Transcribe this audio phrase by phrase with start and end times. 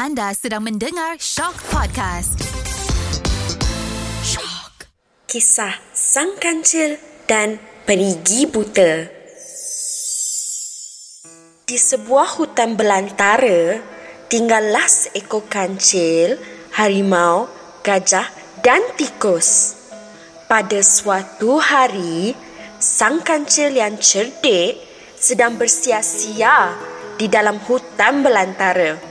[0.00, 2.40] Anda sedang mendengar Shock Podcast.
[4.24, 4.88] Shock.
[5.28, 6.96] Kisah Sang Kancil
[7.28, 9.04] dan Perigi Buta
[11.68, 13.84] Di sebuah hutan belantara,
[14.32, 16.40] tinggallah seekor kancil,
[16.80, 17.52] harimau,
[17.84, 18.24] gajah
[18.64, 19.76] dan tikus.
[20.48, 22.32] Pada suatu hari,
[22.80, 24.80] sang kancil yang cerdik
[25.20, 26.72] sedang bersia-sia
[27.20, 29.09] di dalam hutan belantara.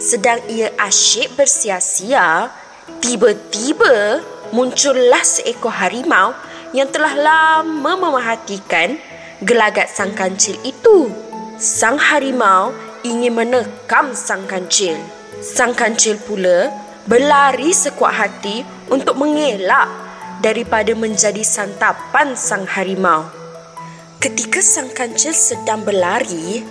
[0.00, 2.48] Sedang ia asyik bersia-sia,
[3.04, 6.32] tiba-tiba muncullah seekor harimau
[6.72, 8.96] yang telah lama memerhatikan
[9.44, 11.12] gelagat sang kancil itu.
[11.60, 12.72] Sang harimau
[13.04, 14.96] ingin menekam sang kancil.
[15.44, 16.72] Sang kancil pula
[17.04, 19.84] berlari sekuat hati untuk mengelak
[20.40, 23.28] daripada menjadi santapan sang harimau.
[24.16, 26.64] Ketika sang kancil sedang berlari,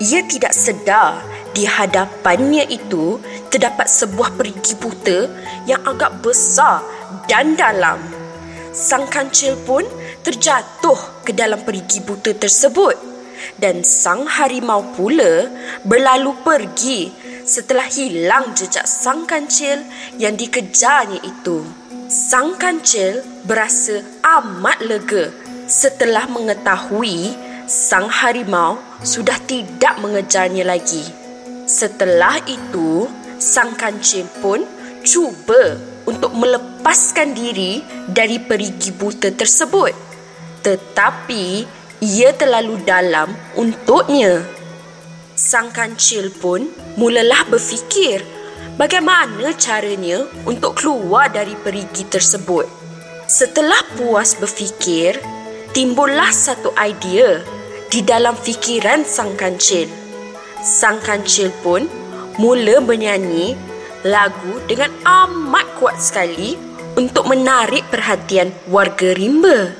[0.00, 1.20] ia tidak sedar
[1.60, 3.20] di hadapannya itu
[3.52, 5.28] terdapat sebuah perigi buta
[5.68, 6.80] yang agak besar
[7.28, 8.00] dan dalam.
[8.72, 9.84] Sang kancil pun
[10.24, 12.96] terjatuh ke dalam perigi buta tersebut
[13.60, 15.52] dan sang harimau pula
[15.84, 17.12] berlalu pergi
[17.44, 19.84] setelah hilang jejak sang kancil
[20.16, 21.60] yang dikejarnya itu.
[22.08, 25.28] Sang kancil berasa amat lega
[25.68, 27.36] setelah mengetahui
[27.68, 31.19] sang harimau sudah tidak mengejarnya lagi.
[31.70, 33.06] Setelah itu,
[33.38, 34.66] sang kancil pun
[35.06, 37.78] cuba untuk melepaskan diri
[38.10, 39.94] dari perigi buta tersebut.
[40.66, 41.44] Tetapi,
[42.02, 44.42] ia terlalu dalam untuknya.
[45.38, 46.66] Sang kancil pun
[46.98, 48.26] mulalah berfikir
[48.74, 52.66] bagaimana caranya untuk keluar dari perigi tersebut.
[53.30, 55.22] Setelah puas berfikir,
[55.70, 57.38] timbullah satu idea
[57.86, 59.99] di dalam fikiran sang kancil
[60.60, 61.88] sang kancil pun
[62.36, 63.56] mula bernyanyi
[64.04, 66.56] lagu dengan amat kuat sekali
[66.96, 69.72] untuk menarik perhatian warga rimba.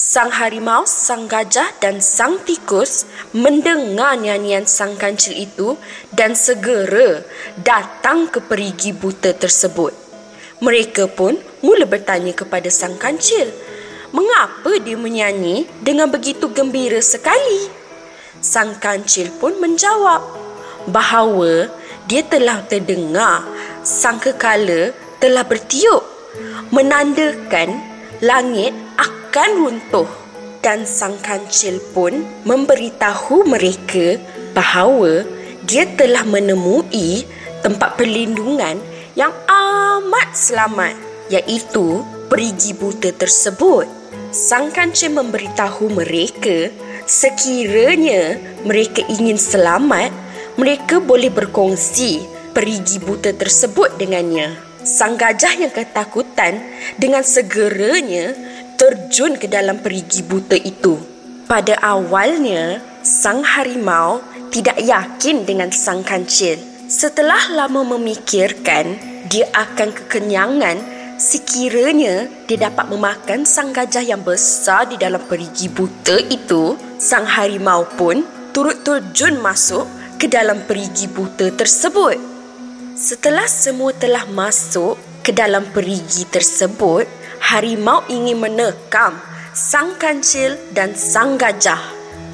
[0.00, 3.04] Sang harimau, sang gajah dan sang tikus
[3.36, 5.76] mendengar nyanyian sang kancil itu
[6.08, 7.20] dan segera
[7.60, 9.92] datang ke perigi buta tersebut.
[10.64, 13.52] Mereka pun mula bertanya kepada sang kancil,
[14.08, 17.79] mengapa dia menyanyi dengan begitu gembira sekali?
[18.40, 20.24] Sang kancil pun menjawab
[20.88, 21.68] bahawa
[22.08, 23.44] dia telah terdengar
[23.84, 26.00] sang kekala telah bertiup
[26.72, 27.76] menandakan
[28.24, 30.08] langit akan runtuh
[30.64, 34.16] dan sang kancil pun memberitahu mereka
[34.56, 35.28] bahawa
[35.68, 37.28] dia telah menemui
[37.60, 38.80] tempat perlindungan
[39.20, 40.96] yang amat selamat
[41.28, 42.00] iaitu
[42.32, 43.84] perigi buta tersebut.
[44.30, 46.70] Sang kancil memberitahu mereka
[47.10, 50.14] Sekiranya mereka ingin selamat,
[50.54, 52.22] mereka boleh berkongsi
[52.54, 54.54] perigi buta tersebut dengannya.
[54.86, 56.62] Sang gajah yang ketakutan
[57.02, 58.30] dengan segeranya
[58.78, 61.02] terjun ke dalam perigi buta itu.
[61.50, 64.22] Pada awalnya, sang harimau
[64.54, 66.62] tidak yakin dengan sang kancil.
[66.86, 68.86] Setelah lama memikirkan,
[69.26, 70.78] dia akan kekenyangan
[71.18, 77.88] sekiranya dia dapat memakan sang gajah yang besar di dalam perigi buta itu sang harimau
[77.96, 78.20] pun
[78.52, 79.88] turut terjun masuk
[80.20, 82.20] ke dalam perigi buta tersebut.
[82.92, 87.08] Setelah semua telah masuk ke dalam perigi tersebut,
[87.40, 89.16] harimau ingin menekam
[89.56, 91.80] sang kancil dan sang gajah.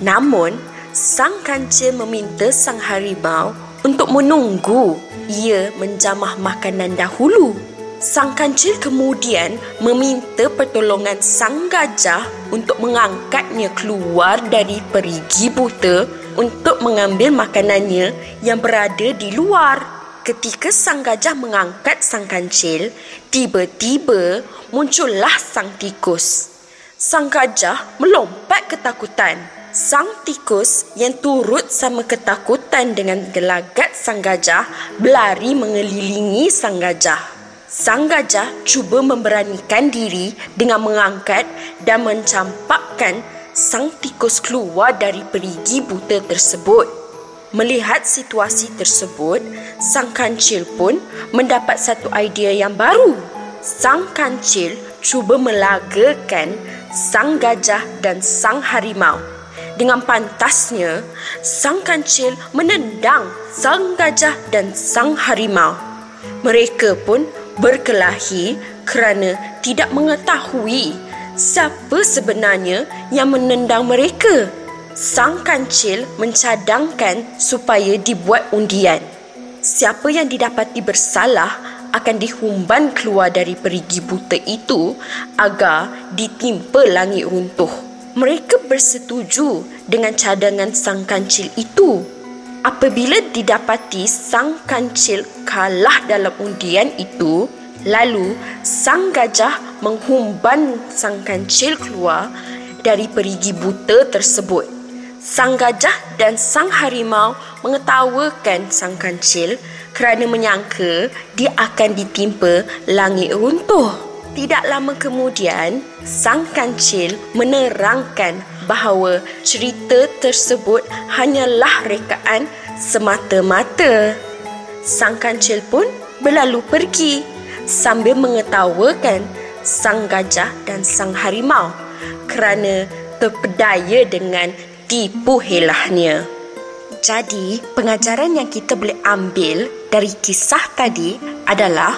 [0.02, 0.58] Namun,
[0.90, 3.54] sang kancil meminta sang harimau
[3.86, 4.98] untuk menunggu
[5.30, 7.54] ia menjamah makanan dahulu.
[8.06, 12.22] Sang kancil kemudian meminta pertolongan sang gajah
[12.54, 16.06] untuk mengangkatnya keluar dari perigi buta
[16.38, 19.82] untuk mengambil makanannya yang berada di luar.
[20.22, 22.94] Ketika sang gajah mengangkat sang kancil,
[23.34, 26.54] tiba-tiba muncullah sang tikus.
[26.94, 29.34] Sang gajah melompat ketakutan.
[29.74, 37.35] Sang tikus yang turut sama ketakutan dengan gelagat sang gajah berlari mengelilingi sang gajah.
[37.76, 41.44] Sang gajah cuba memberanikan diri dengan mengangkat
[41.84, 43.20] dan mencampakkan
[43.52, 46.88] sang tikus keluar dari perigi buta tersebut.
[47.52, 49.44] Melihat situasi tersebut,
[49.76, 50.96] sang kancil pun
[51.36, 53.12] mendapat satu idea yang baru.
[53.60, 54.72] Sang kancil
[55.04, 56.56] cuba melagakan
[56.96, 59.20] sang gajah dan sang harimau.
[59.76, 61.04] Dengan pantasnya,
[61.44, 65.76] sang kancil menendang sang gajah dan sang harimau.
[66.40, 70.92] Mereka pun berkelahi kerana tidak mengetahui
[71.36, 74.48] siapa sebenarnya yang menendang mereka.
[74.96, 79.00] Sang kancil mencadangkan supaya dibuat undian.
[79.60, 84.94] siapa yang didapati bersalah akan dihumban keluar dari perigi buta itu
[85.36, 87.68] agar ditimpa langit runtuh.
[88.16, 92.15] Mereka bersetuju dengan cadangan sang kancil itu.
[92.66, 97.46] Apabila didapati sang kancil kalah dalam undian itu,
[97.86, 98.34] lalu
[98.66, 102.26] sang gajah menghumban sang kancil keluar
[102.82, 104.66] dari perigi buta tersebut.
[105.22, 109.54] Sang gajah dan sang harimau mengetawakan sang kancil
[109.94, 111.06] kerana menyangka
[111.38, 113.94] dia akan ditimpa langit runtuh.
[114.34, 120.84] Tidak lama kemudian, sang kancil menerangkan bahawa cerita tersebut
[121.14, 124.14] hanyalah rekaan semata-mata.
[124.86, 125.86] Sang kancil pun
[126.22, 127.22] berlalu pergi
[127.66, 129.26] sambil mengetawakan
[129.66, 131.74] sang gajah dan sang harimau
[132.30, 132.86] kerana
[133.18, 134.54] terpedaya dengan
[134.86, 136.22] tipu helahnya.
[137.02, 141.14] Jadi, pengajaran yang kita boleh ambil dari kisah tadi
[141.46, 141.94] adalah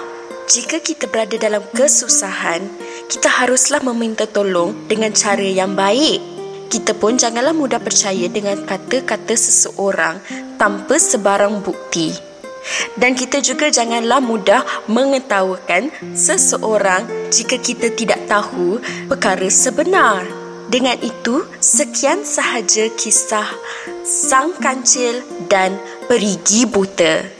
[0.49, 2.65] jika kita berada dalam kesusahan,
[3.09, 6.38] kita haruslah meminta tolong dengan cara yang baik.
[6.69, 10.20] Kita pun janganlah mudah percaya dengan kata-kata seseorang
[10.61, 12.12] tanpa sebarang bukti.
[13.00, 14.61] Dan kita juga janganlah mudah
[14.93, 18.76] mengetawakan seseorang jika kita tidak tahu
[19.09, 20.29] perkara sebenar.
[20.69, 23.49] Dengan itu, sekian sahaja kisah
[24.05, 27.38] Sang Kancil dan Perigi Buta.